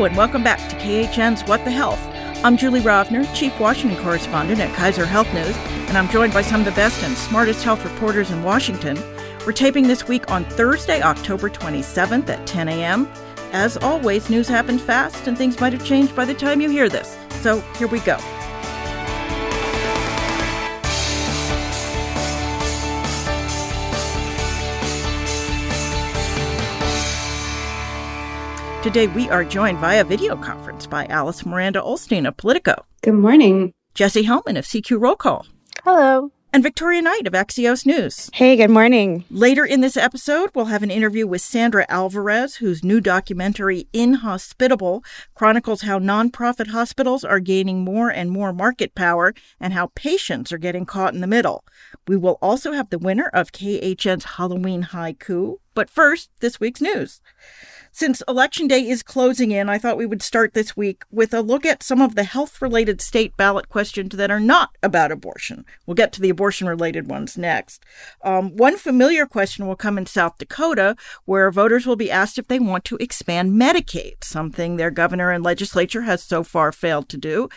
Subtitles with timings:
[0.00, 2.00] And welcome back to KHN's What the Health.
[2.42, 5.54] I'm Julie Rovner, Chief Washington Correspondent at Kaiser Health News,
[5.88, 8.98] and I'm joined by some of the best and smartest health reporters in Washington.
[9.44, 13.12] We're taping this week on Thursday, October 27th at 10 a.m.
[13.52, 16.88] As always, news happens fast, and things might have changed by the time you hear
[16.88, 17.18] this.
[17.42, 18.16] So here we go.
[28.82, 32.86] Today, we are joined via video conference by Alice Miranda Ollstein of Politico.
[33.02, 33.74] Good morning.
[33.92, 35.44] Jessie Hellmann of CQ Roll Call.
[35.84, 36.32] Hello.
[36.50, 38.30] And Victoria Knight of Axios News.
[38.32, 39.24] Hey, good morning.
[39.30, 45.04] Later in this episode, we'll have an interview with Sandra Alvarez, whose new documentary, Inhospitable,
[45.34, 50.58] chronicles how nonprofit hospitals are gaining more and more market power and how patients are
[50.58, 51.64] getting caught in the middle.
[52.08, 55.58] We will also have the winner of KHN's Halloween Haiku.
[55.74, 57.20] But first, this week's news.
[57.92, 61.40] Since Election Day is closing in, I thought we would start this week with a
[61.42, 65.64] look at some of the health related state ballot questions that are not about abortion.
[65.86, 67.82] We'll get to the abortion related ones next.
[68.22, 72.46] Um, one familiar question will come in South Dakota, where voters will be asked if
[72.46, 77.16] they want to expand Medicaid, something their governor and legislature has so far failed to
[77.16, 77.48] do.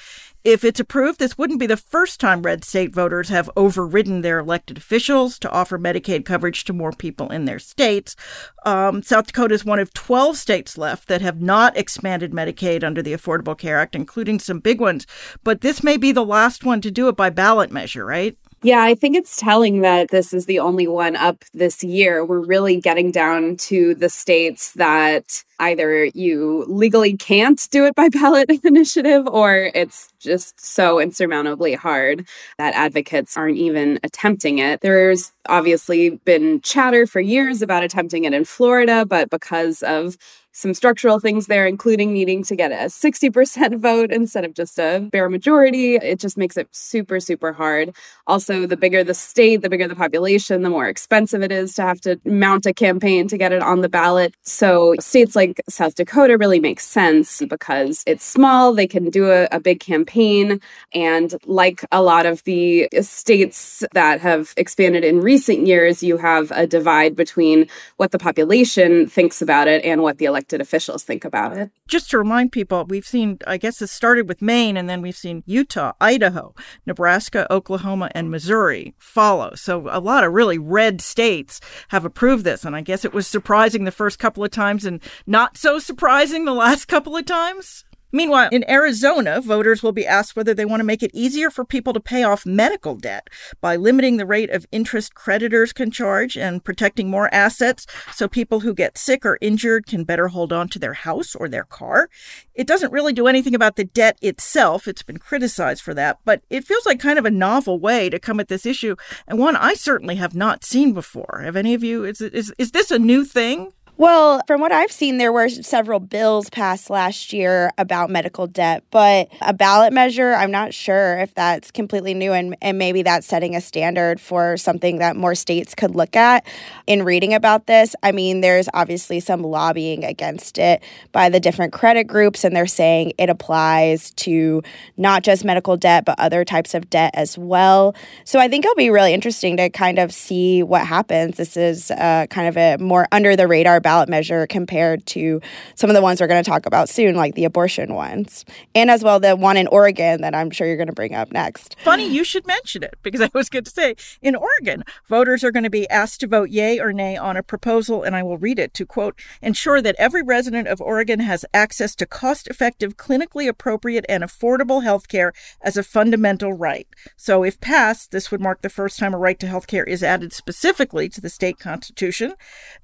[0.44, 4.40] If it's approved, this wouldn't be the first time red state voters have overridden their
[4.40, 8.18] elected officials to offer Medicaid coverage to more people in their states.
[8.66, 13.02] Um, South Dakota is one of 12 states left that have not expanded Medicaid under
[13.02, 15.08] the Affordable Care Act, including some big ones.
[15.46, 18.38] But this may be the last one to do it by ballot measure, right?
[18.66, 22.23] Yeah, I think it's telling that this is the only one up this year.
[22.23, 28.08] We're really getting down to the states that either you legally can't do it by
[28.14, 32.25] ballot initiative or it's just so insurmountably hard
[32.58, 34.80] that advocates aren't even attempting it.
[34.80, 40.16] There's obviously been chatter for years about attempting it in Florida, but because of
[40.54, 45.08] some structural things there, including needing to get a 60% vote instead of just a
[45.12, 45.96] bare majority.
[45.96, 47.96] It just makes it super, super hard.
[48.28, 51.81] Also, the bigger the state, the bigger the population, the more expensive it is to
[51.81, 54.36] have to mount a campaign to get it on the ballot.
[54.44, 59.47] So, states like South Dakota really make sense because it's small, they can do a,
[59.52, 60.62] a big campaign.
[60.94, 66.52] And like a lot of the states that have expanded in recent years, you have
[66.52, 71.04] a divide between what the population thinks about it and what the elected elected officials
[71.04, 71.72] think about it.
[71.88, 75.16] Just to remind people, we've seen, I guess it started with Maine, and then we've
[75.16, 76.54] seen Utah, Idaho,
[76.86, 79.56] Nebraska, Oklahoma, and Missouri follow.
[79.56, 82.66] So a lot of really red states have approved this.
[82.66, 86.44] And I guess it was surprising the first couple of times and not so surprising
[86.44, 87.86] the last couple of times.
[88.16, 91.66] Meanwhile, in Arizona, voters will be asked whether they want to make it easier for
[91.66, 93.28] people to pay off medical debt
[93.59, 98.59] by limiting the rate of interest creditors can charge and protecting more assets so people
[98.59, 102.07] who get sick or injured can better hold on to their house or their car.
[102.53, 104.88] It doesn't really do anything about the debt itself.
[104.88, 108.19] It's been criticized for that, but it feels like kind of a novel way to
[108.19, 108.96] come at this issue
[109.28, 111.41] and one I certainly have not seen before.
[111.44, 113.73] Have any of you, is, is, is this a new thing?
[113.96, 118.84] Well, from what I've seen, there were several bills passed last year about medical debt,
[118.90, 123.28] but a ballot measure, I'm not sure if that's completely new and, and maybe that's
[123.28, 126.44] setting a standard for something that more states could look at.
[126.88, 131.72] In reading about this, I mean, there's obviously some lobbying against it by the different
[131.72, 134.64] credit groups, and they're saying it applies to
[134.98, 137.94] not just medical debt, but other types of debt as well.
[138.26, 141.38] So I think it'll be really interesting to kind of see what happens.
[141.38, 145.42] This is uh, kind of a more under the radar ballot measure compared to
[145.76, 148.90] some of the ones we're going to talk about soon, like the abortion ones, and
[148.90, 151.76] as well the one in Oregon that I'm sure you're going to bring up next.
[151.84, 155.52] Funny you should mention it because I was going to say in Oregon, voters are
[155.52, 158.38] going to be asked to vote yay or nay on a proposal, and I will
[158.38, 162.96] read it to quote, ensure that every resident of Oregon has access to cost effective,
[162.96, 166.88] clinically appropriate, and affordable health care as a fundamental right.
[167.18, 170.04] So, if passed, this would mark the first time a right to health care is
[170.04, 172.34] added specifically to the state constitution.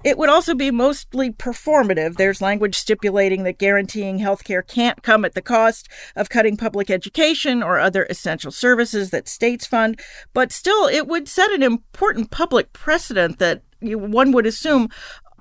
[0.04, 2.16] It would also be most mostly performative.
[2.16, 6.90] There's language stipulating that guaranteeing health care can't come at the cost of cutting public
[6.90, 10.00] education or other essential services that states fund,
[10.34, 14.90] but still, it would set an important public precedent that one would assume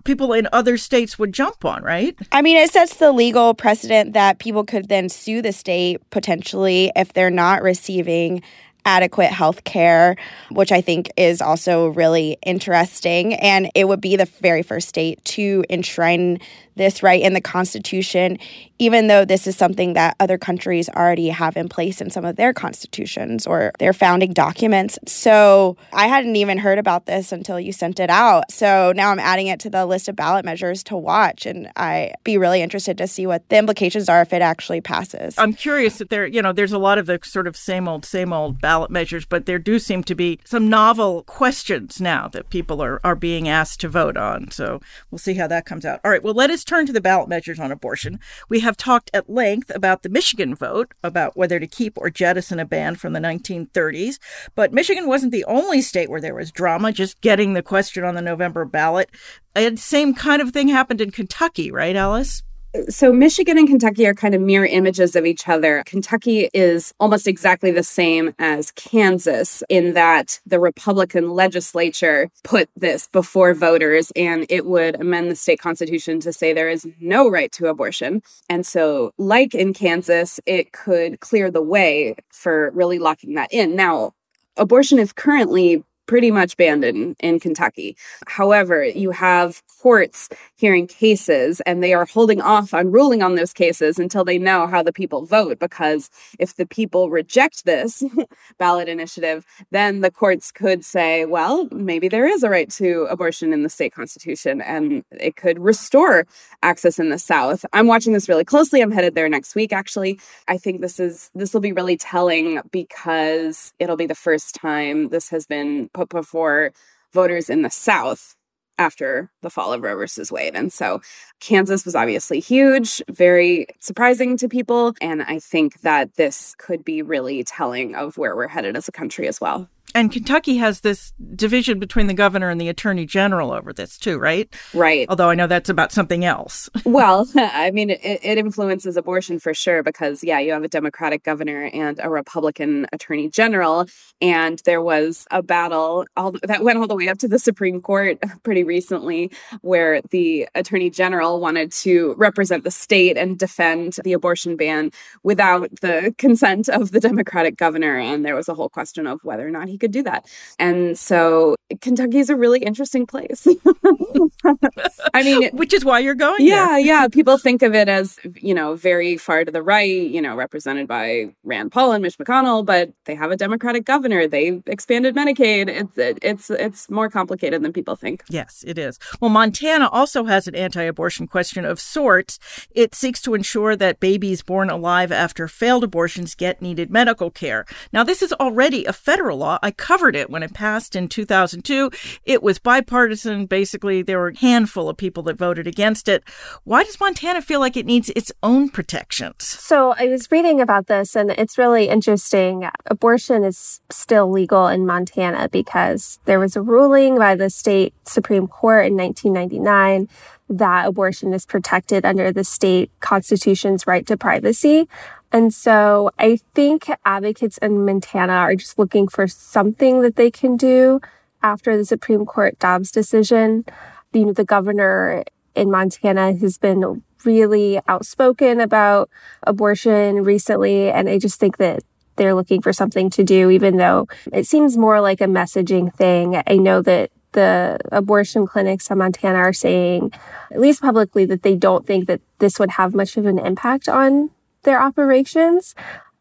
[0.04, 2.14] people in other states would jump on, right?
[2.30, 6.92] I mean, it sets the legal precedent that people could then sue the state potentially
[6.94, 8.42] if they're not receiving
[8.88, 10.16] adequate health care,
[10.50, 13.34] which I think is also really interesting.
[13.34, 16.40] And it would be the very first state to enshrine
[16.78, 18.38] this right in the Constitution,
[18.78, 22.36] even though this is something that other countries already have in place in some of
[22.36, 24.98] their constitutions or their founding documents.
[25.06, 28.50] So I hadn't even heard about this until you sent it out.
[28.50, 32.14] So now I'm adding it to the list of ballot measures to watch, and I'd
[32.24, 35.34] be really interested to see what the implications are if it actually passes.
[35.38, 38.04] I'm curious that there, you know, there's a lot of the sort of same old,
[38.04, 42.50] same old ballot measures, but there do seem to be some novel questions now that
[42.50, 44.50] people are, are being asked to vote on.
[44.50, 44.80] So
[45.10, 46.00] we'll see how that comes out.
[46.04, 48.20] All right, well, let us turn to the ballot measures on abortion.
[48.48, 52.60] We have talked at length about the Michigan vote, about whether to keep or jettison
[52.60, 54.18] a ban from the 1930s.
[54.54, 58.14] But Michigan wasn't the only state where there was drama, just getting the question on
[58.14, 59.10] the November ballot.
[59.54, 62.42] And same kind of thing happened in Kentucky, right, Alice?
[62.88, 65.82] So Michigan and Kentucky are kind of mirror images of each other.
[65.86, 73.08] Kentucky is almost exactly the same as Kansas in that the Republican legislature put this
[73.08, 77.50] before voters and it would amend the state constitution to say there is no right
[77.52, 78.22] to abortion.
[78.50, 83.76] And so, like in Kansas, it could clear the way for really locking that in.
[83.76, 84.12] Now,
[84.58, 87.96] abortion is currently pretty much banned in, in Kentucky.
[88.26, 93.52] However, you have courts hearing cases and they are holding off on ruling on those
[93.52, 95.60] cases until they know how the people vote.
[95.60, 96.10] Because
[96.40, 98.02] if the people reject this
[98.58, 103.52] ballot initiative, then the courts could say, well, maybe there is a right to abortion
[103.52, 106.26] in the state constitution and it could restore
[106.62, 107.64] access in the South.
[107.72, 108.80] I'm watching this really closely.
[108.80, 110.18] I'm headed there next week, actually.
[110.48, 115.10] I think this is this will be really telling because it'll be the first time
[115.10, 116.72] this has been put before
[117.12, 118.34] voters in the South
[118.78, 120.54] after the fall of Roe versus Wade.
[120.54, 121.00] And so
[121.40, 124.94] Kansas was obviously huge, very surprising to people.
[125.00, 128.92] And I think that this could be really telling of where we're headed as a
[128.92, 129.68] country as well.
[129.94, 134.18] And Kentucky has this division between the governor and the attorney general over this too,
[134.18, 134.54] right?
[134.74, 135.06] Right.
[135.08, 136.68] Although I know that's about something else.
[136.84, 141.24] well, I mean, it, it, influences abortion for sure because, yeah, you have a Democratic
[141.24, 143.86] governor and a Republican attorney general.
[144.20, 147.80] And there was a battle all, that went all the way up to the Supreme
[147.80, 149.32] Court pretty recently
[149.62, 154.90] where the attorney general wanted to represent the state and defend the abortion ban
[155.22, 157.96] without the consent of the Democratic governor.
[157.96, 160.26] And there was a whole question of whether or not he could do that.
[160.58, 163.46] And so Kentucky is a really interesting place.
[165.14, 166.46] I mean, which is why you're going.
[166.46, 166.78] Yeah, there.
[166.78, 167.08] yeah.
[167.08, 170.88] People think of it as, you know, very far to the right, you know, represented
[170.88, 174.26] by Rand Paul and Mitch McConnell, but they have a Democratic governor.
[174.26, 175.68] They expanded Medicaid.
[175.68, 178.22] It's it's it's more complicated than people think.
[178.28, 178.98] Yes, it is.
[179.20, 182.38] Well, Montana also has an anti-abortion question of sorts.
[182.70, 187.64] It seeks to ensure that babies born alive after failed abortions get needed medical care.
[187.92, 189.58] Now, this is already a federal law.
[189.68, 191.90] I covered it when it passed in 2002.
[192.24, 193.44] It was bipartisan.
[193.44, 196.24] Basically, there were a handful of people that voted against it.
[196.64, 199.44] Why does Montana feel like it needs its own protections?
[199.44, 202.66] So I was reading about this, and it's really interesting.
[202.86, 208.46] Abortion is still legal in Montana because there was a ruling by the state Supreme
[208.46, 210.08] Court in 1999
[210.50, 214.88] that abortion is protected under the state constitution's right to privacy.
[215.32, 220.56] And so I think advocates in Montana are just looking for something that they can
[220.56, 221.00] do
[221.42, 223.64] after the Supreme Court Dobbs decision.
[224.12, 229.10] You know, the governor in Montana has been really outspoken about
[229.42, 230.90] abortion recently.
[230.90, 231.82] And I just think that
[232.16, 236.42] they're looking for something to do, even though it seems more like a messaging thing.
[236.46, 240.12] I know that the abortion clinics in Montana are saying,
[240.50, 243.88] at least publicly, that they don't think that this would have much of an impact
[243.88, 244.30] on
[244.68, 245.74] their operations.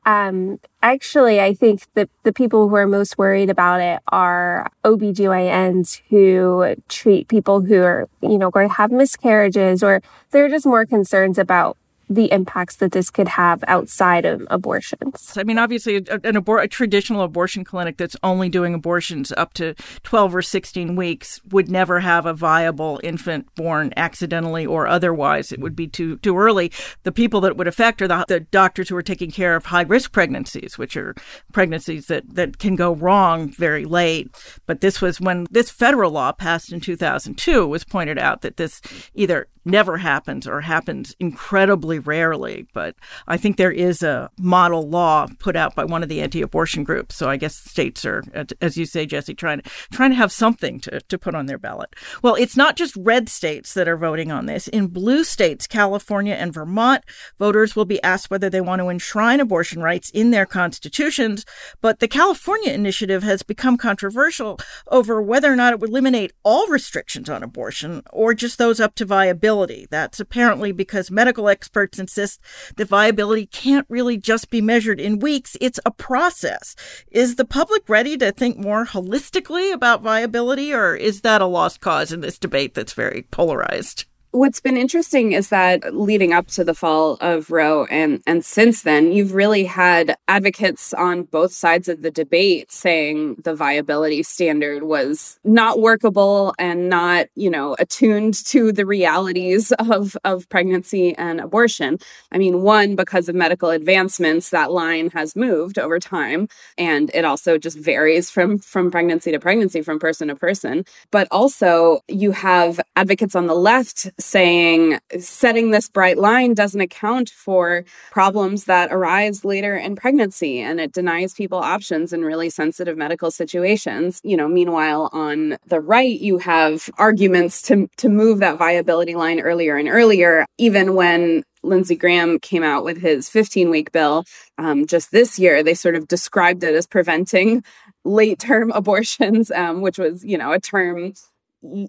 [0.05, 6.01] Um, actually, I think that the people who are most worried about it are OBGYNs
[6.09, 10.01] who treat people who are, you know, going to have miscarriages or
[10.31, 11.75] they're just more concerns about
[12.09, 15.33] the impacts that this could have outside of abortions.
[15.37, 19.75] I mean, obviously, an abor- a traditional abortion clinic that's only doing abortions up to
[20.03, 25.51] 12 or 16 weeks would never have a viable infant born accidentally or otherwise.
[25.51, 26.71] It would be too too early.
[27.03, 29.81] The people that would affect are the, the doctors who are taking care of high
[29.81, 31.15] risk pregnancies, which are
[31.51, 34.29] pregnancies that, that can go wrong very late.
[34.65, 38.81] But this was when this federal law passed in 2002 was pointed out that this
[39.13, 42.67] either never happens or happens incredibly rarely.
[42.73, 42.95] But
[43.27, 47.15] I think there is a model law put out by one of the anti-abortion groups.
[47.15, 48.23] So I guess states are,
[48.61, 51.57] as you say, Jessie, trying to trying to have something to, to put on their
[51.57, 51.95] ballot.
[52.21, 54.67] Well, it's not just red states that are voting on this.
[54.67, 57.03] In blue states, California and Vermont,
[57.37, 61.45] voters will be asked whether they want to enshrine abortion rights in their constitutions.
[61.81, 66.67] But the California initiative has become controversial over whether or not it would eliminate all
[66.67, 69.87] restrictions on abortion or just those up to viability viability.
[69.89, 72.39] That's apparently because medical experts insist
[72.75, 76.75] that viability can't really just be measured in weeks, it's a process.
[77.11, 81.81] Is the public ready to think more holistically about viability, or is that a lost
[81.81, 84.05] cause in this debate that's very polarized?
[84.31, 88.83] What's been interesting is that leading up to the fall of Roe and, and since
[88.83, 94.83] then, you've really had advocates on both sides of the debate saying the viability standard
[94.83, 101.39] was not workable and not, you know, attuned to the realities of, of pregnancy and
[101.39, 101.97] abortion.
[102.33, 106.49] I mean, one, because of medical advancements, that line has moved over time.
[106.77, 110.83] And it also just varies from, from pregnancy to pregnancy, from person to person.
[111.11, 117.29] But also, you have advocates on the left saying setting this bright line doesn't account
[117.29, 122.97] for problems that arise later in pregnancy and it denies people options in really sensitive
[122.97, 124.19] medical situations.
[124.23, 129.39] You know, meanwhile, on the right, you have arguments to, to move that viability line
[129.39, 134.23] earlier and earlier, even when Lindsey Graham came out with his 15 week bill
[134.57, 137.63] um, just this year, they sort of described it as preventing
[138.03, 141.13] late term abortions, um, which was, you know, a term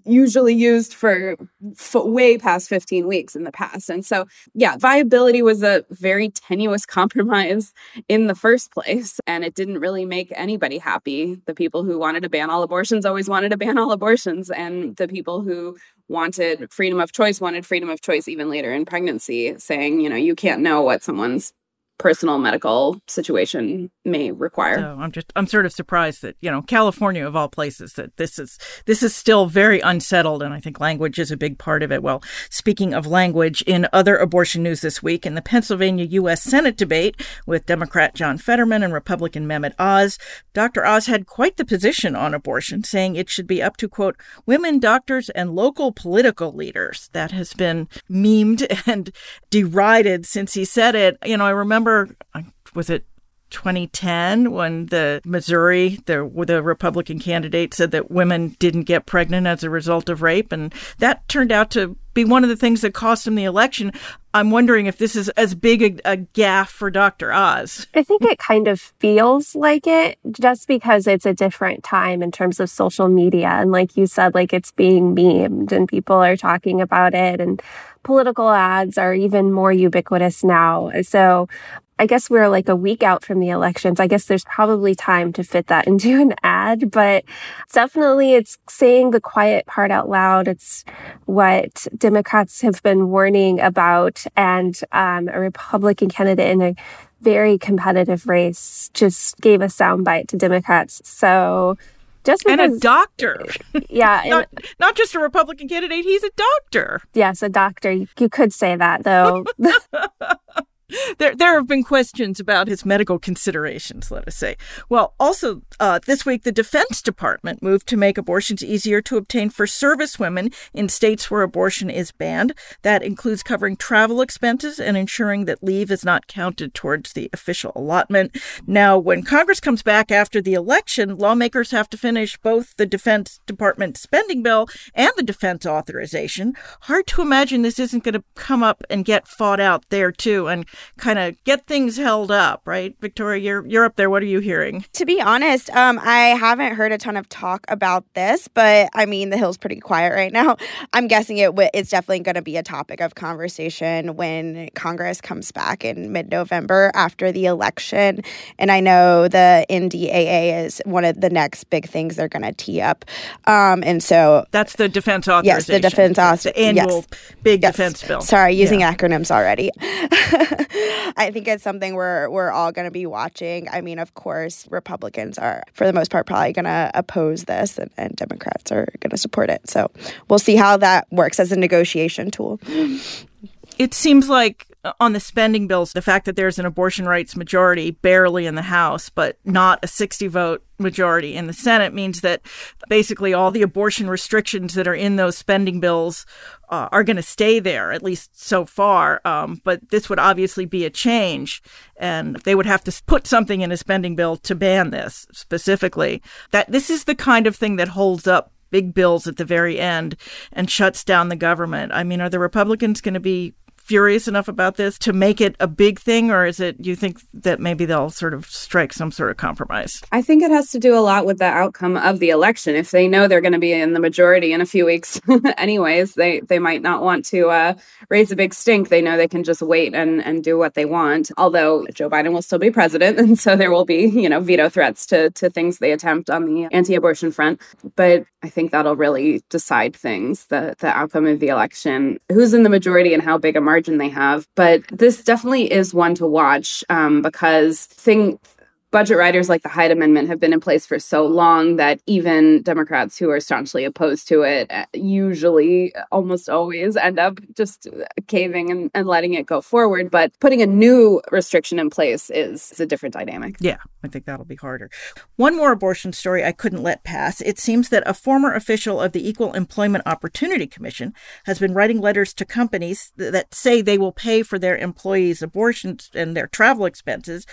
[0.05, 1.35] usually used for,
[1.75, 3.89] for way past 15 weeks in the past.
[3.89, 7.73] And so, yeah, viability was a very tenuous compromise
[8.07, 9.19] in the first place.
[9.27, 11.35] And it didn't really make anybody happy.
[11.45, 14.49] The people who wanted to ban all abortions always wanted to ban all abortions.
[14.49, 18.85] And the people who wanted freedom of choice wanted freedom of choice even later in
[18.85, 21.53] pregnancy, saying, you know, you can't know what someone's
[21.99, 24.79] personal medical situation may require.
[24.79, 28.17] So I'm just I'm sort of surprised that you know California of all places that
[28.17, 31.83] this is this is still very unsettled, and I think language is a big part
[31.83, 32.01] of it.
[32.01, 36.41] Well, speaking of language, in other abortion news this week, in the Pennsylvania U.S.
[36.41, 40.17] Senate debate with Democrat John Fetterman and Republican Mehmet Oz,
[40.53, 40.85] Dr.
[40.85, 44.15] Oz had quite the position on abortion, saying it should be up to quote
[44.45, 47.09] women doctors and local political leaders.
[47.11, 49.11] That has been memed and
[49.49, 51.17] derided since he said it.
[51.25, 52.41] You know, I remember remember, uh,
[52.73, 53.05] was it
[53.49, 59.63] 2010 when the Missouri, the the Republican candidate said that women didn't get pregnant as
[59.63, 62.93] a result of rape, and that turned out to be one of the things that
[62.93, 63.91] cost him the election.
[64.33, 67.31] I'm wondering if this is as big a, a gaffe for Dr.
[67.31, 67.87] Oz.
[67.95, 72.31] I think it kind of feels like it just because it's a different time in
[72.31, 73.47] terms of social media.
[73.47, 77.61] And like you said, like it's being memed and people are talking about it and
[78.03, 80.91] political ads are even more ubiquitous now.
[81.01, 81.47] So
[81.99, 83.99] I guess we're like a week out from the elections.
[83.99, 87.25] I guess there's probably time to fit that into an ad, but
[87.73, 90.47] definitely it's saying the quiet part out loud.
[90.47, 90.85] It's
[91.25, 96.75] what Democrats have been warning about, and um, a Republican candidate in a
[97.21, 101.01] very competitive race just gave a soundbite to Democrats.
[101.03, 101.77] So
[102.29, 103.45] just because, and a doctor.
[103.89, 104.23] Yeah.
[104.27, 107.01] not, not just a Republican candidate, he's a doctor.
[107.13, 107.91] Yes, a doctor.
[107.91, 109.45] You could say that, though.
[111.17, 114.57] there, there have been questions about his medical considerations, let us say.
[114.89, 119.49] Well, also uh, this week, the Defense Department moved to make abortions easier to obtain
[119.49, 122.53] for service women in states where abortion is banned.
[122.81, 127.71] That includes covering travel expenses and ensuring that leave is not counted towards the official
[127.75, 128.37] allotment.
[128.65, 133.39] Now, when Congress comes back after the election, lawmakers have to finish both the Defense
[133.45, 136.53] Department spending bill and the defense authorization.
[136.81, 140.47] Hard to imagine this isn't going to come up and get fought out there, too.
[140.47, 140.65] And
[140.97, 142.95] kind of get things held up, right?
[142.99, 144.09] Victoria, you're you're up there.
[144.09, 144.85] What are you hearing?
[144.93, 149.05] To be honest, um, I haven't heard a ton of talk about this, but I
[149.05, 150.57] mean, the Hill's pretty quiet right now.
[150.93, 155.21] I'm guessing it w- it's definitely going to be a topic of conversation when Congress
[155.21, 158.21] comes back in mid-November after the election.
[158.57, 162.53] And I know the NDAA is one of the next big things they're going to
[162.53, 163.05] tee up.
[163.45, 165.73] Um, and so that's the defense authorization.
[165.73, 166.77] Yes, the defense authorization.
[166.77, 167.33] Annual yes.
[167.43, 167.73] big yes.
[167.73, 168.21] defense bill.
[168.21, 168.93] Sorry, using yeah.
[168.93, 169.71] acronyms already.
[170.71, 173.67] I think it's something we're we're all going to be watching.
[173.69, 177.77] I mean, of course, Republicans are for the most part probably going to oppose this,
[177.77, 179.69] and, and Democrats are going to support it.
[179.69, 179.91] So
[180.29, 182.59] we'll see how that works as a negotiation tool.
[183.77, 184.67] It seems like
[184.99, 188.61] on the spending bills, the fact that there's an abortion rights majority barely in the
[188.61, 192.41] House, but not a 60 vote majority in the Senate means that
[192.87, 196.25] basically all the abortion restrictions that are in those spending bills
[196.69, 199.19] uh, are going to stay there, at least so far.
[199.25, 201.61] Um, but this would obviously be a change,
[201.97, 206.21] and they would have to put something in a spending bill to ban this specifically.
[206.51, 209.79] That this is the kind of thing that holds up big bills at the very
[209.79, 210.15] end
[210.53, 211.91] and shuts down the government.
[211.91, 213.53] I mean, are the Republicans going to be
[213.89, 217.19] furious enough about this to make it a big thing, or is it you think
[217.33, 219.99] that maybe they'll sort of strike some sort of compromise?
[220.11, 222.75] I think it has to do a lot with the outcome of the election.
[222.75, 225.19] If they know they're going to be in the majority in a few weeks,
[225.57, 227.73] anyways, they they might not want to uh,
[228.11, 228.89] raise a big stink.
[228.89, 231.31] They know they can just wait and and do what they want.
[231.35, 234.69] Although Joe Biden will still be president, and so there will be you know veto
[234.69, 237.59] threats to to things they attempt on the anti-abortion front.
[237.95, 242.61] But I think that'll really decide things the the outcome of the election, who's in
[242.61, 244.47] the majority, and how big a margin margin they have.
[244.55, 248.37] But this definitely is one to watch um, because thing
[248.91, 252.61] budget riders like the Hyde Amendment have been in place for so long that even
[252.63, 257.87] Democrats who are staunchly opposed to it uh, usually, almost always, end up just
[258.27, 260.09] caving and, and letting it go forward.
[260.09, 263.57] But putting a new restriction in place is, is a different dynamic.
[263.59, 264.89] Yeah, I think that'll be harder.
[265.35, 267.41] One more abortion story I couldn't let pass.
[267.41, 271.13] It seems that a former official of the Equal Employment Opportunity Commission
[271.45, 276.09] has been writing letters to companies that say they will pay for their employees' abortions
[276.13, 277.45] and their travel expenses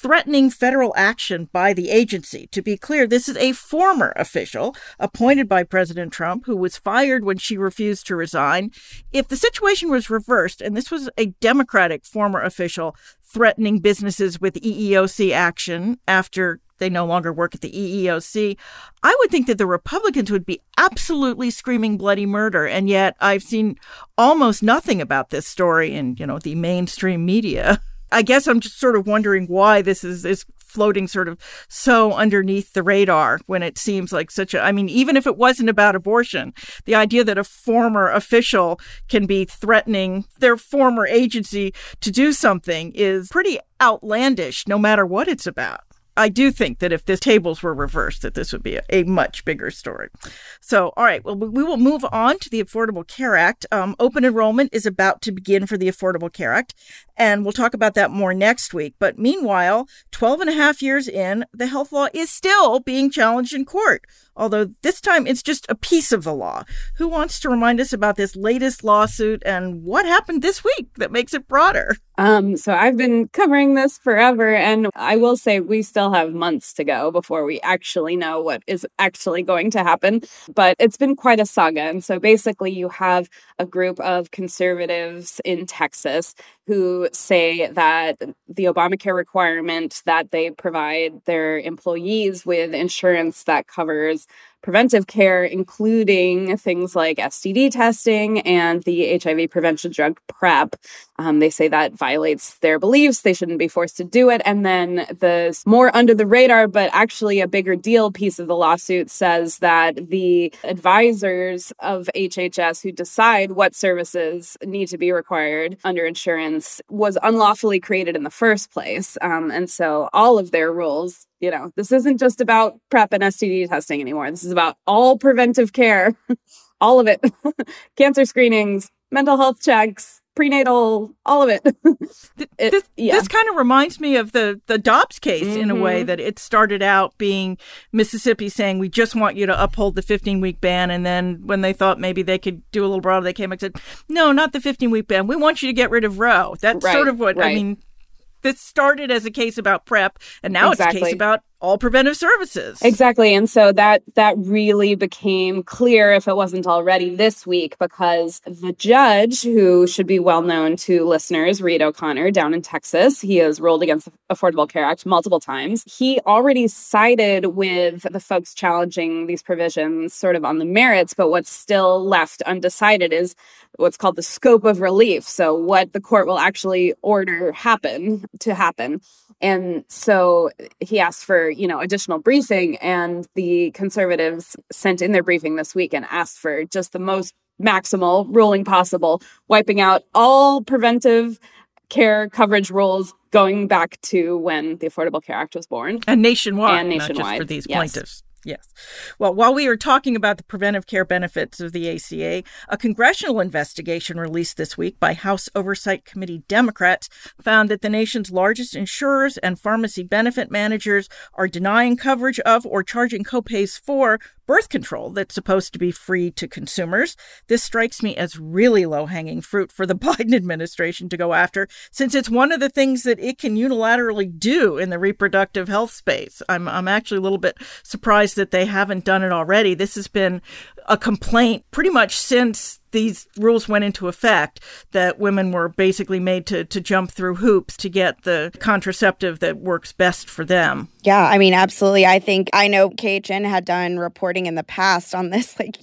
[0.00, 2.46] threatening federal action by the agency.
[2.52, 7.24] To be clear, this is a former official appointed by President Trump who was fired
[7.24, 8.70] when she refused to resign.
[9.12, 14.54] If the situation was reversed and this was a Democratic former official threatening businesses with
[14.54, 18.56] EEOC action after they no longer work at the EEOC,
[19.02, 22.66] I would think that the Republicans would be absolutely screaming bloody murder.
[22.66, 23.76] And yet I've seen
[24.16, 27.80] almost nothing about this story in, you know, the mainstream media.
[28.10, 31.38] I guess I'm just sort of wondering why this is is floating sort of
[31.68, 35.38] so underneath the radar when it seems like such a I mean even if it
[35.38, 36.52] wasn't about abortion
[36.84, 42.92] the idea that a former official can be threatening their former agency to do something
[42.94, 45.80] is pretty outlandish no matter what it's about
[46.18, 49.04] I do think that if the tables were reversed, that this would be a, a,
[49.04, 50.08] much bigger story.
[50.60, 53.64] So, all right, well, we will move on to the Affordable Care Act.
[53.70, 56.74] Um, open enrollment is about to begin for the Affordable Care Act,
[57.16, 58.94] and we'll talk about that more next week.
[58.98, 63.54] But meanwhile, 12 and a half years in, the health law is still being challenged
[63.54, 64.04] in court
[64.38, 66.64] although this time it's just a piece of the law.
[66.96, 71.12] Who wants to remind us about this latest lawsuit and what happened this week that
[71.12, 71.96] makes it broader?
[72.18, 76.72] Um, so I've been covering this forever, and I will say we still have months
[76.74, 80.22] to go before we actually know what is actually going to happen.
[80.52, 81.82] But it's been quite a saga.
[81.82, 83.28] And so basically, you have
[83.60, 86.34] a group of conservatives in Texas
[86.68, 94.26] who say that the Obamacare requirement that they provide their employees with insurance that covers
[94.62, 100.76] preventive care, including things like STD testing and the HIV prevention drug PrEP.
[101.18, 103.22] Um, they say that violates their beliefs.
[103.22, 104.42] They shouldn't be forced to do it.
[104.44, 108.56] And then the more under the radar, but actually a bigger deal piece of the
[108.56, 115.76] lawsuit says that the advisors of HHS who decide what services need to be required
[115.84, 119.16] under insurance was unlawfully created in the first place.
[119.20, 123.22] Um, and so all of their rules you know, this isn't just about PrEP and
[123.22, 124.30] STD testing anymore.
[124.30, 126.14] This is about all preventive care,
[126.80, 127.24] all of it
[127.96, 131.62] cancer screenings, mental health checks, prenatal, all of it.
[132.38, 133.14] it this, yeah.
[133.14, 135.62] this kind of reminds me of the, the Dobbs case mm-hmm.
[135.62, 136.06] in a way mm-hmm.
[136.06, 137.58] that it started out being
[137.90, 140.92] Mississippi saying, we just want you to uphold the 15 week ban.
[140.92, 143.60] And then when they thought maybe they could do a little broader, they came and
[143.60, 143.74] said,
[144.08, 145.26] no, not the 15 week ban.
[145.26, 146.54] We want you to get rid of Roe.
[146.60, 147.50] That's right, sort of what, right.
[147.50, 147.78] I mean,
[148.42, 150.98] this started as a case about PrEP, and now exactly.
[150.98, 152.80] it's a case about all preventive services.
[152.82, 153.34] Exactly.
[153.34, 158.72] And so that that really became clear if it wasn't already this week because the
[158.72, 163.60] judge who should be well known to listeners, Reed O'Connor down in Texas, he has
[163.60, 165.82] ruled against the Affordable Care Act multiple times.
[165.92, 171.30] He already sided with the folks challenging these provisions sort of on the merits, but
[171.30, 173.34] what's still left undecided is
[173.78, 175.24] what's called the scope of relief.
[175.24, 179.00] So what the court will actually order happen to happen.
[179.40, 185.22] And so he asked for, you know, additional briefing and the conservatives sent in their
[185.22, 190.60] briefing this week and asked for just the most maximal ruling possible, wiping out all
[190.62, 191.38] preventive
[191.88, 196.00] care coverage rules going back to when the Affordable Care Act was born.
[196.06, 197.18] And nationwide, and nationwide.
[197.18, 197.76] not just for these yes.
[197.76, 198.22] plaintiffs.
[198.44, 198.68] Yes.
[199.18, 203.40] Well, while we are talking about the preventive care benefits of the ACA, a congressional
[203.40, 207.08] investigation released this week by House Oversight Committee Democrats
[207.40, 212.84] found that the nation's largest insurers and pharmacy benefit managers are denying coverage of or
[212.84, 217.16] charging copays for birth control that's supposed to be free to consumers.
[217.46, 221.68] This strikes me as really low hanging fruit for the Biden administration to go after,
[221.92, 225.92] since it's one of the things that it can unilaterally do in the reproductive health
[225.92, 226.42] space.
[226.48, 229.74] I'm, I'm actually a little bit surprised that they haven't done it already.
[229.74, 230.40] This has been
[230.86, 234.60] a complaint pretty much since these rules went into effect,
[234.92, 239.58] that women were basically made to, to jump through hoops to get the contraceptive that
[239.58, 240.88] works best for them.
[241.02, 242.06] Yeah, I mean, absolutely.
[242.06, 245.76] I think I know KHN had done reporting in the past on this like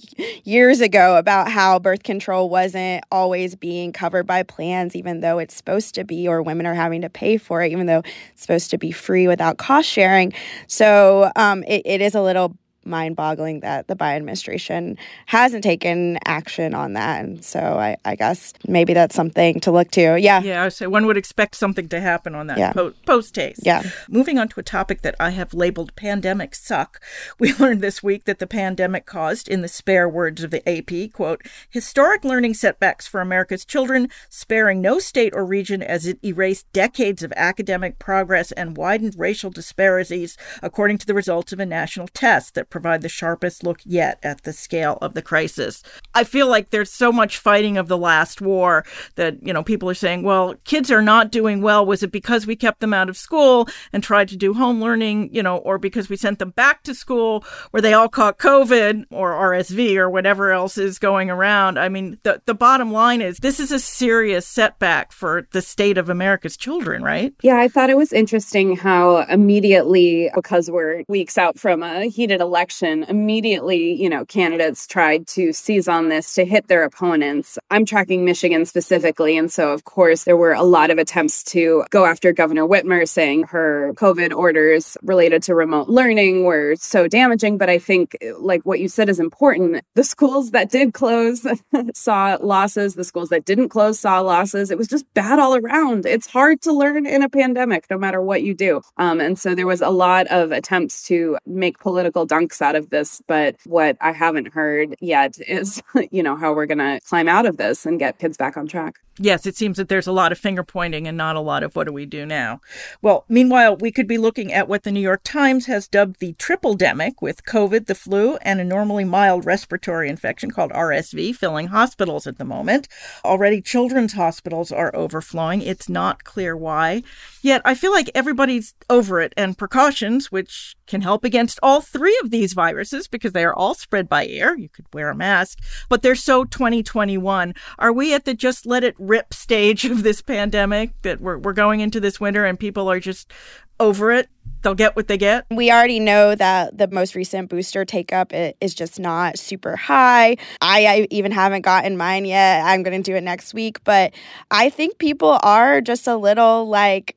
[0.46, 5.54] years ago about how birth control wasn't always being covered by plans, even though it's
[5.54, 8.70] supposed to be, or women are having to pay for it, even though it's supposed
[8.70, 10.32] to be free without cost sharing.
[10.66, 14.96] So um, it, it is a little mind boggling that the Biden administration
[15.26, 17.24] hasn't taken action on that.
[17.24, 20.18] And so I, I, guess maybe that's something to look to.
[20.18, 20.42] Yeah.
[20.42, 20.64] Yeah.
[20.64, 22.72] I say one would expect something to happen on that yeah.
[22.72, 23.60] po- post haste.
[23.64, 23.82] Yeah.
[24.08, 27.00] Moving on to a topic that I have labeled pandemic suck.
[27.38, 31.12] We learned this week that the pandemic caused, in the spare words of the AP,
[31.12, 36.70] quote, historic learning setbacks for America's children, sparing no state or region as it erased
[36.72, 42.08] decades of academic progress and widened racial disparities, according to the results of a national
[42.08, 45.82] test that provide the sharpest look yet at the scale of the crisis.
[46.14, 48.84] I feel like there's so much fighting of the last war
[49.14, 51.86] that, you know, people are saying, well, kids are not doing well.
[51.86, 55.30] Was it because we kept them out of school and tried to do home learning,
[55.32, 59.06] you know, or because we sent them back to school where they all caught COVID
[59.10, 61.78] or RSV or whatever else is going around?
[61.78, 65.96] I mean, the, the bottom line is this is a serious setback for the state
[65.96, 67.32] of America's children, right?
[67.42, 72.40] Yeah, I thought it was interesting how immediately, because we're weeks out from a heated
[72.40, 77.58] election, election, immediately, you know, candidates tried to seize on this to hit their opponents.
[77.70, 79.38] I'm tracking Michigan specifically.
[79.38, 83.08] And so, of course, there were a lot of attempts to go after Governor Whitmer,
[83.08, 87.56] saying her COVID orders related to remote learning were so damaging.
[87.56, 89.84] But I think, like what you said is important.
[89.94, 91.46] The schools that did close
[91.94, 94.72] saw losses, the schools that didn't close saw losses.
[94.72, 96.04] It was just bad all around.
[96.04, 98.80] It's hard to learn in a pandemic, no matter what you do.
[98.96, 102.90] Um, and so there was a lot of attempts to make political dunks out of
[102.90, 103.22] this.
[103.26, 107.46] But what I haven't heard yet is, you know, how we're going to climb out
[107.46, 108.96] of this and get kids back on track.
[109.18, 111.74] Yes, it seems that there's a lot of finger pointing and not a lot of
[111.74, 112.60] what do we do now.
[113.00, 116.34] Well, meanwhile, we could be looking at what the New York Times has dubbed the
[116.34, 121.68] triple demic with COVID, the flu, and a normally mild respiratory infection called RSV filling
[121.68, 122.88] hospitals at the moment.
[123.24, 125.62] Already children's hospitals are overflowing.
[125.62, 127.02] It's not clear why.
[127.40, 132.18] Yet I feel like everybody's over it and precautions, which can help against all three
[132.22, 134.56] of these viruses because they are all spread by air.
[134.56, 137.54] You could wear a mask, but they're so 2021.
[137.78, 141.52] Are we at the just let it rip stage of this pandemic that we're, we're
[141.52, 143.32] going into this winter and people are just
[143.78, 144.28] over it?
[144.62, 145.46] They'll get what they get.
[145.50, 150.38] We already know that the most recent booster take up is just not super high.
[150.60, 152.64] I, I even haven't gotten mine yet.
[152.64, 153.84] I'm going to do it next week.
[153.84, 154.14] But
[154.50, 157.16] I think people are just a little like,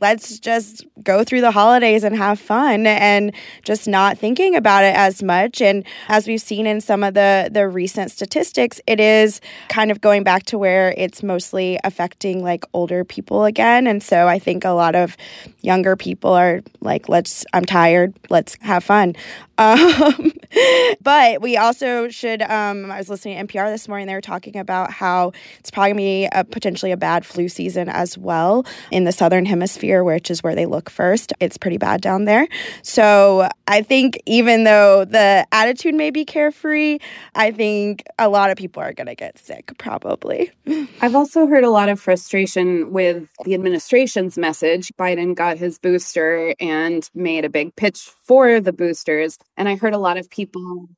[0.00, 4.94] let's just go through the holidays and have fun and just not thinking about it
[4.94, 5.60] as much.
[5.60, 10.00] And as we've seen in some of the the recent statistics it is kind of
[10.00, 13.86] going back to where it's mostly affecting like older people again.
[13.86, 15.16] And so i think a lot of
[15.62, 18.14] younger people are like let's i'm tired.
[18.28, 19.16] Let's have fun
[19.60, 20.32] um,
[21.00, 24.56] but we also should um, i was listening to npr this morning they were talking
[24.56, 28.66] about how it's probably going to be a, potentially a bad flu season as well
[28.90, 31.32] in the southern hemisphere hemisphere, which is where they look first.
[31.38, 32.46] It's pretty bad down there.
[32.82, 36.98] So I think even though the attitude may be carefree,
[37.34, 40.50] I think a lot of people are going to get sick probably.
[41.02, 44.92] I've also heard a lot of frustration with the administration's message.
[44.98, 49.38] Biden got his booster and made a big pitch for the boosters.
[49.56, 50.88] And I heard a lot of people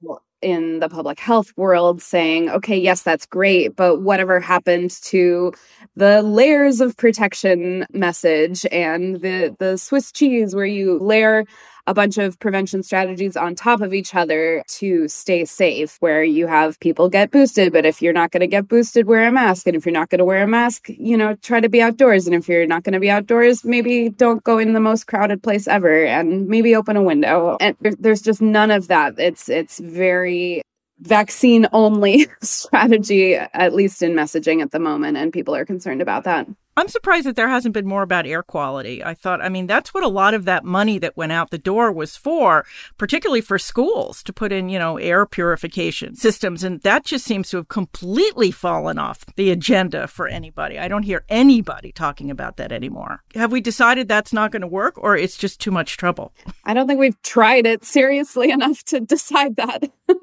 [0.43, 5.55] in the public health world saying, okay, yes, that's great, but whatever happened to
[5.97, 11.47] the layers of protection message and the the Swiss cheese where you layer
[11.87, 16.47] a bunch of prevention strategies on top of each other to stay safe, where you
[16.47, 19.67] have people get boosted, but if you're not going to get boosted, wear a mask.
[19.67, 22.27] And if you're not going to wear a mask, you know, try to be outdoors.
[22.27, 25.43] And if you're not going to be outdoors, maybe don't go in the most crowded
[25.43, 27.57] place ever and maybe open a window.
[27.61, 29.19] And there's just none of that.
[29.19, 30.63] It's, it's very
[31.01, 35.17] vaccine only strategy, at least in messaging at the moment.
[35.17, 36.47] And people are concerned about that.
[36.77, 39.05] I'm surprised that there hasn't been more about air quality.
[39.05, 41.59] I thought, I mean, that's what a lot of that money that went out the
[41.59, 42.65] door was for,
[42.97, 46.65] particularly for schools to put in, you know, air purification systems.
[46.65, 50.79] And that just seems to have completely fallen off the agenda for anybody.
[50.79, 53.23] I don't hear anybody talking about that anymore.
[53.35, 56.33] Have we decided that's not going to work or it's just too much trouble?
[56.65, 59.91] I don't think we've tried it seriously enough to decide that.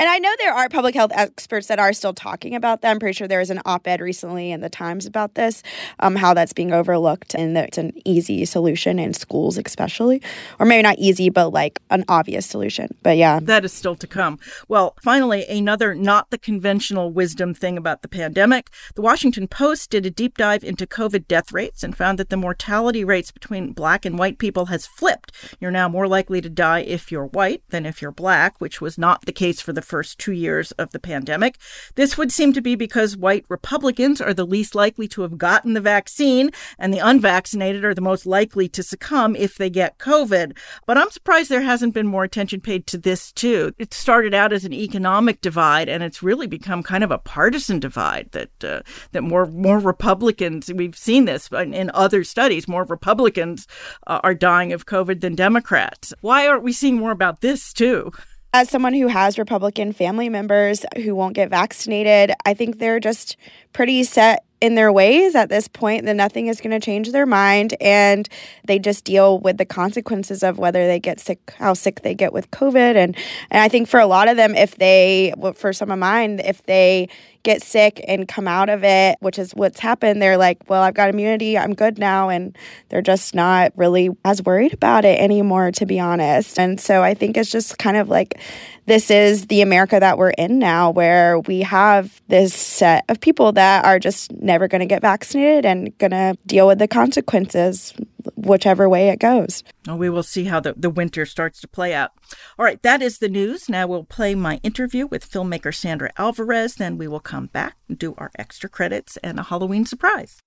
[0.00, 2.90] And I know there are public health experts that are still talking about that.
[2.90, 5.62] I'm pretty sure there was an op ed recently in the Times about this,
[5.98, 10.22] um, how that's being overlooked and that it's an easy solution in schools, especially.
[10.58, 12.96] Or maybe not easy, but like an obvious solution.
[13.02, 13.40] But yeah.
[13.42, 14.38] That is still to come.
[14.68, 18.70] Well, finally, another not the conventional wisdom thing about the pandemic.
[18.94, 22.38] The Washington Post did a deep dive into COVID death rates and found that the
[22.38, 25.30] mortality rates between black and white people has flipped.
[25.60, 28.96] You're now more likely to die if you're white than if you're black, which was
[28.96, 31.58] not the case for the first two years of the pandemic.
[31.96, 35.72] This would seem to be because white Republicans are the least likely to have gotten
[35.74, 40.56] the vaccine, and the unvaccinated are the most likely to succumb if they get COVID.
[40.86, 43.74] But I'm surprised there hasn't been more attention paid to this, too.
[43.78, 47.80] It started out as an economic divide, and it's really become kind of a partisan
[47.80, 53.66] divide that, uh, that more, more Republicans, we've seen this in other studies, more Republicans
[54.06, 56.14] uh, are dying of COVID than Democrats.
[56.20, 58.12] Why aren't we seeing more about this, too?
[58.52, 63.36] As someone who has Republican family members who won't get vaccinated, I think they're just
[63.72, 67.24] pretty set in their ways at this point that nothing is going to change their
[67.24, 68.28] mind and
[68.66, 72.32] they just deal with the consequences of whether they get sick how sick they get
[72.32, 73.16] with covid and
[73.50, 76.62] and i think for a lot of them if they for some of mine if
[76.64, 77.08] they
[77.42, 80.20] get sick and come out of it, which is what's happened.
[80.20, 81.56] They're like, well, I've got immunity.
[81.56, 82.28] I'm good now.
[82.28, 82.56] And
[82.88, 86.58] they're just not really as worried about it anymore, to be honest.
[86.58, 88.40] And so I think it's just kind of like
[88.86, 93.52] this is the America that we're in now, where we have this set of people
[93.52, 97.94] that are just never going to get vaccinated and going to deal with the consequences
[98.36, 99.62] whichever way it goes.
[99.86, 102.10] Well, we will see how the, the winter starts to play out.
[102.58, 103.68] All right, that is the news.
[103.68, 106.74] Now we'll play my interview with filmmaker Sandra Alvarez.
[106.74, 110.40] Then we will come back do our extra credits and a Halloween surprise.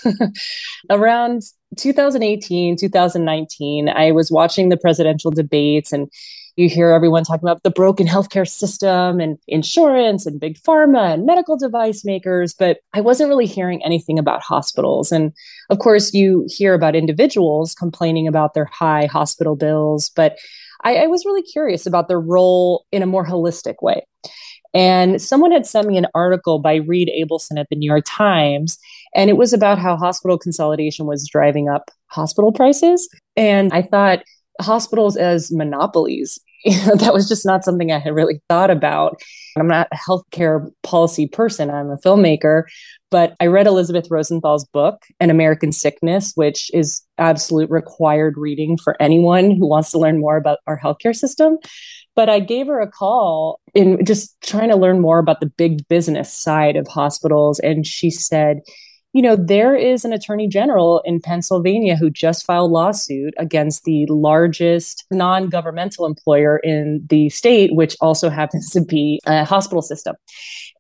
[0.91, 1.43] Around
[1.77, 6.11] 2018, 2019, I was watching the presidential debates and
[6.57, 11.27] you hear everyone talking about the broken healthcare system and insurance and big pharma and
[11.27, 15.13] medical device makers, but I wasn't really hearing anything about hospitals.
[15.13, 15.33] And
[15.69, 20.39] of course, you hear about individuals complaining about their high hospital bills, but
[20.83, 24.07] I, I was really curious about their role in a more holistic way.
[24.73, 28.79] And someone had sent me an article by Reed Abelson at the New York Times,
[29.17, 33.09] and it was about how hospital consolidation was driving up hospital prices.
[33.37, 34.23] And I thought,
[34.61, 39.21] hospitals as monopolies that was just not something I had really thought about.
[39.57, 42.65] I'm not a healthcare policy person, I'm a filmmaker.
[43.09, 49.01] But I read Elizabeth Rosenthal's book, An American Sickness, which is absolute required reading for
[49.01, 51.59] anyone who wants to learn more about our healthcare system.
[52.17, 55.87] But I gave her a call in just trying to learn more about the big
[55.87, 57.61] business side of hospitals.
[57.61, 58.61] And she said,
[59.13, 64.05] you know, there is an attorney general in Pennsylvania who just filed lawsuit against the
[64.07, 70.17] largest non-governmental employer in the state, which also happens to be a hospital system.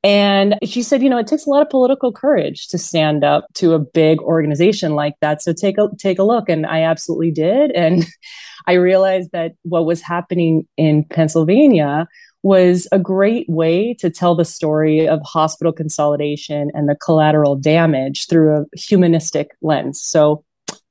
[0.04, 3.46] And she said, you know, it takes a lot of political courage to stand up
[3.54, 5.42] to a big organization like that.
[5.42, 6.48] So take a take a look.
[6.48, 7.70] And I absolutely did.
[7.72, 8.06] And
[8.66, 12.06] I realized that what was happening in Pennsylvania
[12.42, 18.26] was a great way to tell the story of hospital consolidation and the collateral damage
[18.28, 20.00] through a humanistic lens.
[20.00, 20.44] So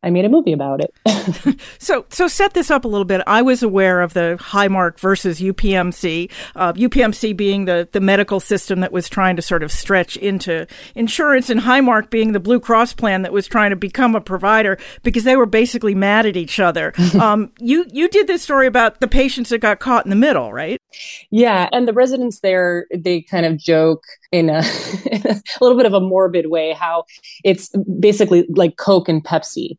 [0.06, 1.60] I made a movie about it.
[1.80, 3.24] so, so set this up a little bit.
[3.26, 8.82] I was aware of the Highmark versus UPMC, uh, UPMC being the, the medical system
[8.82, 12.94] that was trying to sort of stretch into insurance, and Highmark being the Blue Cross
[12.94, 16.60] plan that was trying to become a provider because they were basically mad at each
[16.60, 16.94] other.
[17.20, 20.54] um, you you did this story about the patients that got caught in the middle,
[20.54, 20.80] right?
[21.32, 24.60] Yeah, and the residents there they kind of joke in a,
[25.12, 27.06] a little bit of a morbid way how
[27.44, 29.76] it's basically like Coke and Pepsi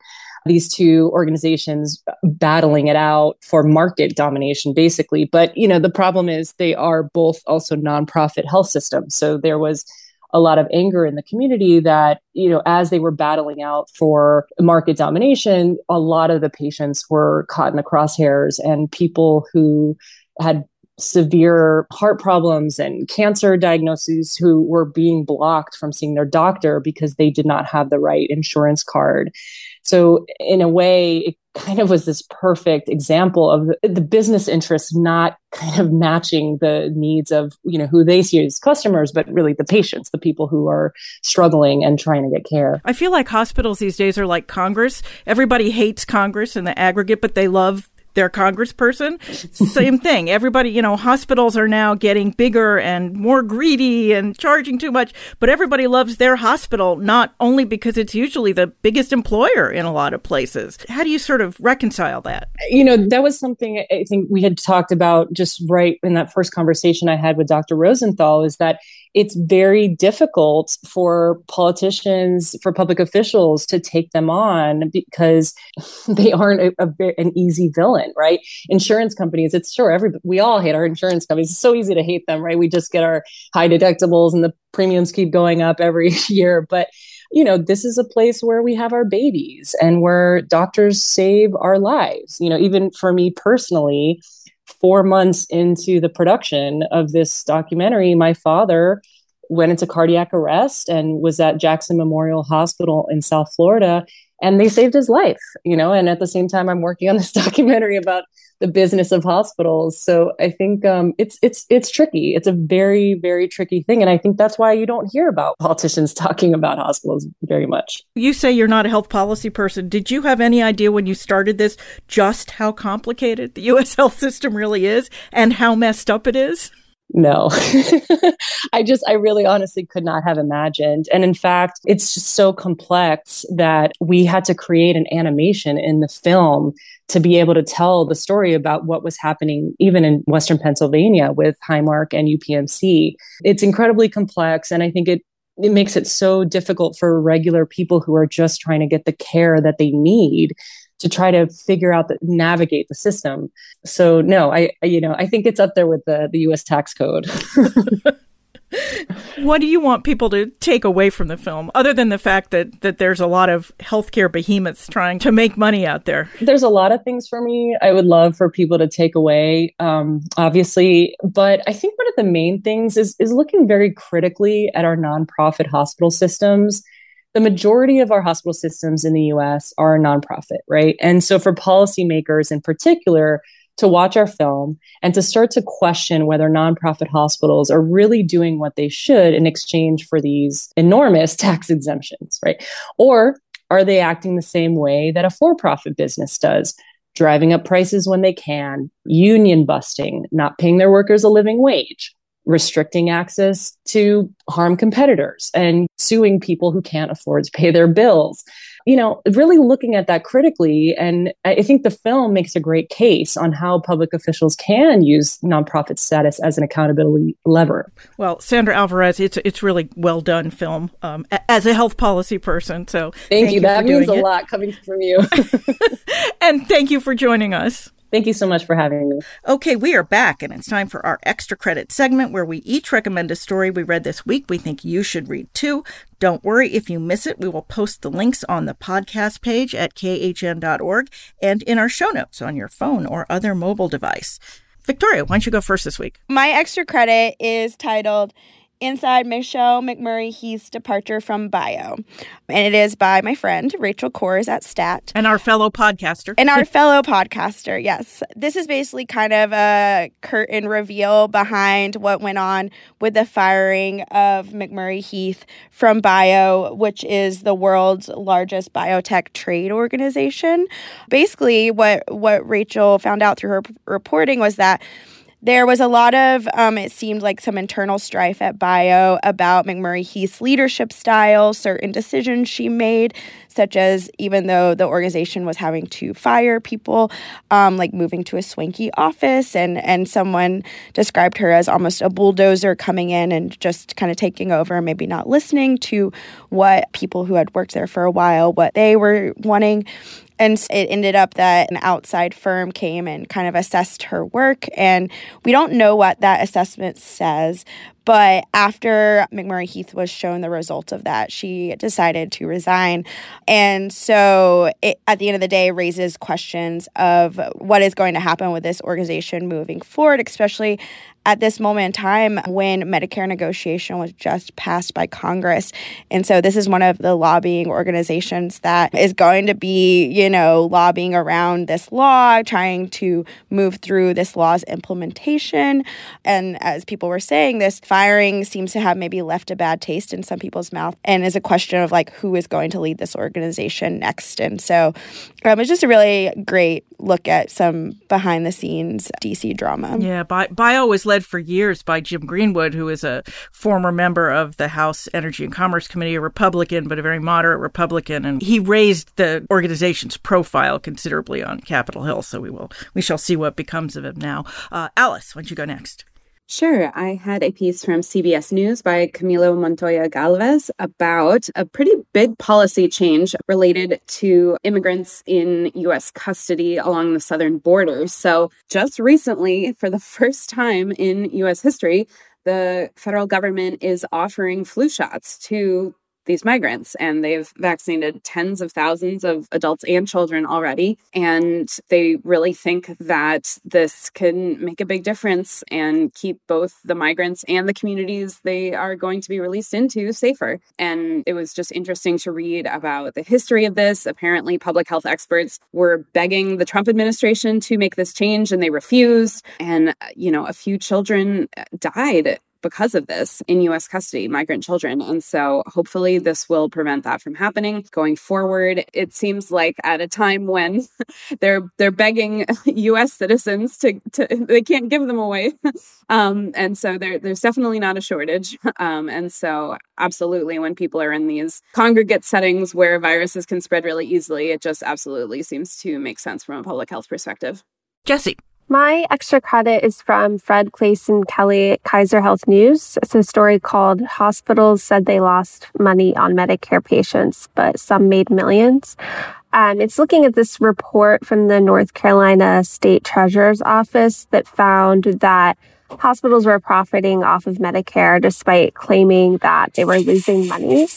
[0.47, 5.25] these two organizations battling it out for market domination basically.
[5.25, 9.17] But you know the problem is they are both also nonprofit health systems.
[9.17, 9.85] So there was
[10.33, 13.89] a lot of anger in the community that you know as they were battling out
[13.91, 19.47] for market domination a lot of the patients were caught in the crosshairs and people
[19.53, 19.97] who
[20.41, 20.65] had
[20.99, 27.17] severe heart problems and cancer diagnoses who were being blocked from seeing their doctor because
[27.17, 29.31] they did not have the right insurance card.
[29.83, 34.47] So, in a way, it kind of was this perfect example of the, the, business
[34.47, 39.11] interests not kind of matching the needs of you know who they see as customers
[39.11, 42.81] but really the patients the people who are struggling and trying to get care.
[42.85, 45.03] I feel like hospitals these days are like congress.
[45.27, 49.23] Everybody hates congress in the aggregate but they love their congressperson.
[49.55, 50.29] Same thing.
[50.29, 55.13] Everybody, you know, hospitals are now getting bigger and more greedy and charging too much,
[55.39, 59.93] but everybody loves their hospital, not only because it's usually the biggest employer in a
[59.93, 60.79] lot of places.
[60.89, 62.49] How do you sort of reconcile that?
[62.71, 66.33] You know, that was something I think we had talked about just right in that
[66.33, 67.77] first conversation I had with Dr.
[67.77, 68.81] Rosenthal is that
[69.17, 75.55] it's very difficult for politicians, for public officials to take them on because
[76.09, 78.41] they aren't a, a, an easy villain, right?
[78.69, 81.51] Insurance companies, it's sure every we all hate our insurance companies.
[81.51, 82.59] It's so easy to hate them, right?
[82.59, 83.25] We just get our
[83.55, 86.89] high deductibles and the premiums keep going up every year, but
[87.33, 91.51] you know, this is a place where we have our babies and where doctors save
[91.59, 92.37] our lives.
[92.39, 94.21] You know, even for me personally,
[94.81, 99.03] four months into the production of this documentary, my father
[99.49, 104.05] went into cardiac arrest and was at Jackson Memorial Hospital in South Florida
[104.43, 107.17] and they saved his life, you know, and at the same time I'm working on
[107.17, 108.25] this documentary about
[108.61, 110.01] the business of hospitals.
[110.01, 112.35] So I think um, it's it's it's tricky.
[112.35, 115.59] It's a very very tricky thing, and I think that's why you don't hear about
[115.61, 118.03] politicians talking about hospitals very much.
[118.15, 119.89] You say you're not a health policy person.
[119.89, 121.77] Did you have any idea when you started this
[122.09, 123.95] just how complicated the U.S.
[123.95, 126.71] health system really is and how messed up it is?
[127.15, 127.49] No.
[128.73, 131.07] I just i really honestly could not have imagined.
[131.13, 136.01] And in fact it's just so complex that we had to create an animation in
[136.01, 136.73] the film
[137.09, 141.31] to be able to tell the story about what was happening even in western pennsylvania
[141.33, 143.15] with highmark and upmc
[143.45, 145.23] it's incredibly complex and i think it
[145.59, 149.13] it makes it so difficult for regular people who are just trying to get the
[149.13, 150.53] care that they need
[150.99, 153.51] to try to figure out that navigate the system.
[153.85, 156.63] So no, I, I you know I think it's up there with the the U.S.
[156.63, 157.27] tax code.
[159.39, 162.51] what do you want people to take away from the film, other than the fact
[162.51, 166.31] that that there's a lot of healthcare behemoths trying to make money out there?
[166.41, 169.75] There's a lot of things for me I would love for people to take away,
[169.79, 174.71] um, obviously, but I think one of the main things is is looking very critically
[174.75, 176.83] at our nonprofit hospital systems
[177.37, 180.97] the majority of our hospital systems in the US are nonprofit, right?
[181.03, 183.43] And so for policymakers in particular,
[183.77, 188.59] to watch our film and to start to question whether nonprofit hospitals are really doing
[188.59, 192.67] what they should in exchange for these enormous tax exemptions, right?
[192.97, 193.37] Or
[193.69, 196.75] are they acting the same way that a for profit business does?
[197.15, 202.15] Driving up prices when they can, union busting, not paying their workers a living wage,
[202.47, 208.45] restricting access to harm competitors and suing people who can't afford to pay their bills.
[208.87, 210.95] You know, really looking at that critically.
[210.97, 215.39] And I think the film makes a great case on how public officials can use
[215.39, 217.91] nonprofit status as an accountability lever.
[218.17, 222.87] Well, Sandra Alvarez, it's it's really well done film um, as a health policy person.
[222.87, 223.55] So thank, thank you.
[223.57, 223.61] you.
[223.63, 224.23] That means a it.
[224.23, 225.19] lot coming from you.
[226.41, 227.91] and thank you for joining us.
[228.11, 229.21] Thank you so much for having me.
[229.49, 232.93] Okay, we are back, and it's time for our extra credit segment where we each
[232.93, 235.83] recommend a story we read this week we think you should read too.
[236.21, 239.75] Don't worry if you miss it, we will post the links on the podcast page
[239.75, 241.09] at khn.org
[241.43, 244.39] and in our show notes on your phone or other mobile device.
[244.85, 246.21] Victoria, why don't you go first this week?
[246.29, 248.33] My extra credit is titled
[248.81, 251.97] inside Michelle McMurry Heath's departure from bio.
[252.49, 255.13] And it is by my friend Rachel Cohrs at STAT.
[255.15, 256.35] And our fellow podcaster.
[256.37, 258.23] And our fellow podcaster, yes.
[258.35, 264.03] This is basically kind of a curtain reveal behind what went on with the firing
[264.03, 270.67] of McMurry Heath from bio, which is the world's largest biotech trade organization.
[271.09, 274.83] Basically, what, what Rachel found out through her reporting was that
[275.43, 279.67] there was a lot of, um, it seemed like some internal strife at Bio about
[279.67, 283.15] McMurry Heath's leadership style, certain decisions she made,
[283.49, 287.11] such as even though the organization was having to fire people,
[287.51, 290.63] um, like moving to a swanky office, and, and someone
[290.95, 295.07] described her as almost a bulldozer coming in and just kind of taking over, maybe
[295.07, 296.13] not listening to
[296.49, 299.85] what people who had worked there for a while, what they were wanting.
[300.39, 304.67] And it ended up that an outside firm came and kind of assessed her work.
[304.77, 305.11] And
[305.45, 307.65] we don't know what that assessment says,
[308.07, 313.05] but after McMurry Heath was shown the result of that, she decided to resign.
[313.47, 318.15] And so it, at the end of the day, raises questions of what is going
[318.15, 320.79] to happen with this organization moving forward, especially
[321.27, 325.73] at this moment in time when Medicare negotiation was just passed by Congress.
[326.09, 330.31] And so this is one of the lobbying organizations that is going to be, you
[330.31, 335.85] know, lobbying around this law, trying to move through this law's implementation.
[336.25, 340.13] And as people were saying, this firing seems to have maybe left a bad taste
[340.13, 342.99] in some people's mouth and is a question of like who is going to lead
[342.99, 344.39] this organization next.
[344.39, 344.93] And so
[345.47, 349.97] um, it's just a really great look at some behind the scenes DC drama.
[349.99, 354.59] Yeah, Bio was led for years by Jim Greenwood, who is a former member of
[354.59, 358.27] the House Energy and Commerce Committee, a Republican, but a very moderate Republican.
[358.27, 362.21] And he raised the organization's profile considerably on Capitol Hill.
[362.21, 364.45] So we will, we shall see what becomes of him now.
[364.71, 366.05] Uh, Alice, why don't you go next?
[366.49, 366.93] Sure.
[366.95, 372.39] I had a piece from CBS News by Camilo Montoya Galvez about a pretty big
[372.39, 376.13] policy change related to immigrants in U.S.
[376.13, 378.07] custody along the southern border.
[378.07, 381.61] So, just recently, for the first time in U.S.
[381.63, 382.07] history,
[382.45, 385.97] the federal government is offering flu shots to
[386.27, 390.99] these migrants and they've vaccinated tens of thousands of adults and children already.
[391.15, 396.95] And they really think that this can make a big difference and keep both the
[396.95, 400.61] migrants and the communities they are going to be released into safer.
[400.79, 404.07] And it was just interesting to read about the history of this.
[404.07, 408.71] Apparently public health experts were begging the Trump administration to make this change and they
[408.71, 409.45] refused.
[409.61, 412.39] And uh, you know a few children uh, died
[412.69, 415.01] because of this in US custody, migrant children.
[415.01, 418.85] And so hopefully this will prevent that from happening going forward.
[418.93, 420.87] It seems like at a time when
[421.41, 425.53] they're they're begging US citizens to, to they can't give them away.
[426.09, 428.59] um, and so there, there's definitely not a shortage.
[428.81, 433.85] Um, and so absolutely when people are in these congregate settings where viruses can spread
[433.85, 437.63] really easily, it just absolutely seems to make sense from a public health perspective.
[438.05, 438.37] Jessie.
[438.69, 442.99] My extra credit is from Fred Clasen-Kelly at Kaiser Health News.
[443.01, 448.29] It's a story called Hospitals Said They Lost Money on Medicare Patients, but Some Made
[448.29, 448.97] Millions.
[449.53, 455.05] Um, it's looking at this report from the North Carolina State Treasurer's Office that found
[455.21, 455.57] that
[455.89, 460.89] hospitals were profiting off of Medicare despite claiming that they were losing money.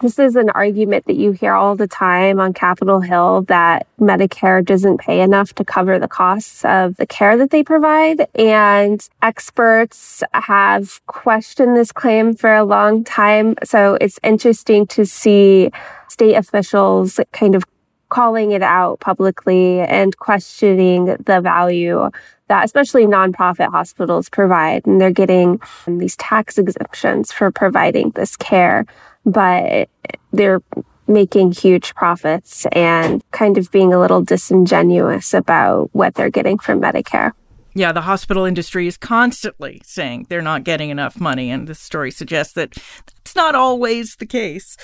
[0.00, 4.64] This is an argument that you hear all the time on Capitol Hill that Medicare
[4.64, 8.26] doesn't pay enough to cover the costs of the care that they provide.
[8.34, 13.56] And experts have questioned this claim for a long time.
[13.64, 15.70] So it's interesting to see
[16.08, 17.64] state officials kind of
[18.08, 22.10] calling it out publicly and questioning the value
[22.48, 24.86] that especially nonprofit hospitals provide.
[24.86, 28.86] And they're getting these tax exemptions for providing this care
[29.24, 29.88] but
[30.32, 30.62] they're
[31.06, 36.80] making huge profits and kind of being a little disingenuous about what they're getting from
[36.80, 37.32] Medicare.
[37.76, 42.12] Yeah, the hospital industry is constantly saying they're not getting enough money, and this story
[42.12, 44.76] suggests that that's not always the case.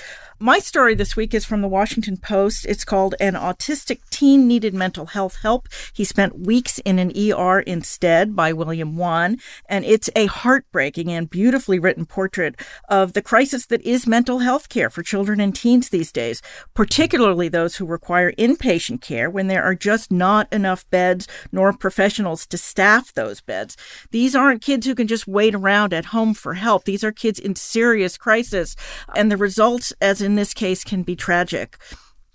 [0.42, 2.64] My story this week is from the Washington Post.
[2.64, 5.68] It's called An Autistic Teen Needed Mental Health Help.
[5.92, 9.36] He spent weeks in an ER instead by William Wan.
[9.68, 14.70] And it's a heartbreaking and beautifully written portrait of the crisis that is mental health
[14.70, 16.40] care for children and teens these days,
[16.72, 22.46] particularly those who require inpatient care when there are just not enough beds nor professionals
[22.46, 23.76] to staff those beds.
[24.10, 26.84] These aren't kids who can just wait around at home for help.
[26.84, 28.74] These are kids in serious crisis.
[29.14, 31.76] And the results, as in in this case can be tragic.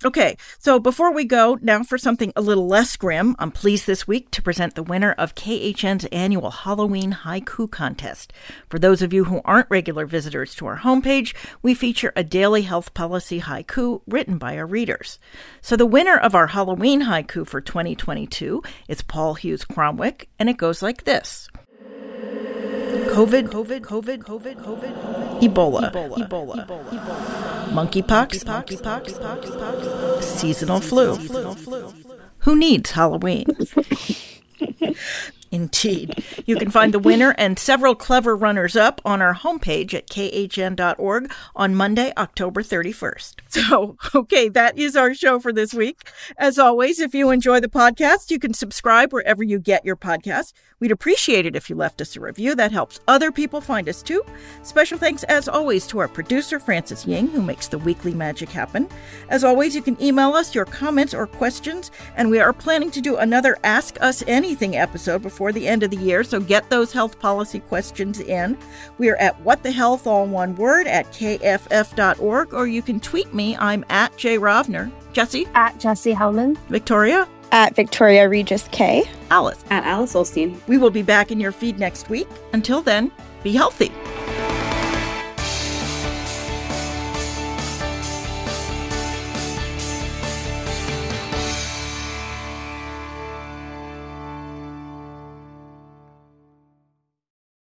[0.03, 4.05] Okay, so before we go, now for something a little less grim, I'm pleased this
[4.05, 8.33] week to present the winner of KHN's annual Halloween Haiku Contest.
[8.69, 12.63] For those of you who aren't regular visitors to our homepage, we feature a daily
[12.63, 15.17] health policy haiku written by our readers.
[15.61, 20.57] So the winner of our Halloween haiku for 2022 is Paul Hughes Cromwick, and it
[20.57, 21.47] goes like this.
[23.15, 24.93] COVID, COVID, COVID, COVID, COVID,
[25.39, 31.15] Ebola, Ebola, Ebola, Ebola, monkeypox, monkeypox, seasonal flu.
[32.39, 33.45] Who needs Halloween?
[35.55, 36.21] Indeed.
[36.45, 41.31] You can find the winner and several clever runners up on our homepage at khn.org
[41.55, 43.35] on Monday, October 31st.
[43.47, 46.09] So, okay, that is our show for this week.
[46.37, 50.51] As always, if you enjoy the podcast, you can subscribe wherever you get your podcast.
[50.81, 52.53] We'd appreciate it if you left us a review.
[52.53, 54.21] That helps other people find us too.
[54.61, 58.89] Special thanks, as always, to our producer, Francis Ying, who makes the weekly magic happen.
[59.29, 62.99] As always, you can email us your comments or questions, and we are planning to
[62.99, 66.91] do another Ask Us Anything episode before the end of the year, so get those
[66.91, 68.57] health policy questions in.
[68.97, 73.31] We are at What the Health, all one word, at kff.org, or you can tweet
[73.31, 73.55] me.
[73.57, 74.91] I'm at Jay Rovner.
[75.13, 75.47] Jessie?
[75.53, 76.57] At Jessie Hellmann.
[76.69, 77.27] Victoria?
[77.51, 79.03] At Victoria Regis K.
[79.29, 79.63] Alice?
[79.69, 80.59] At Alice Ollstein.
[80.67, 82.27] We will be back in your feed next week.
[82.53, 83.11] Until then,
[83.43, 83.91] be healthy.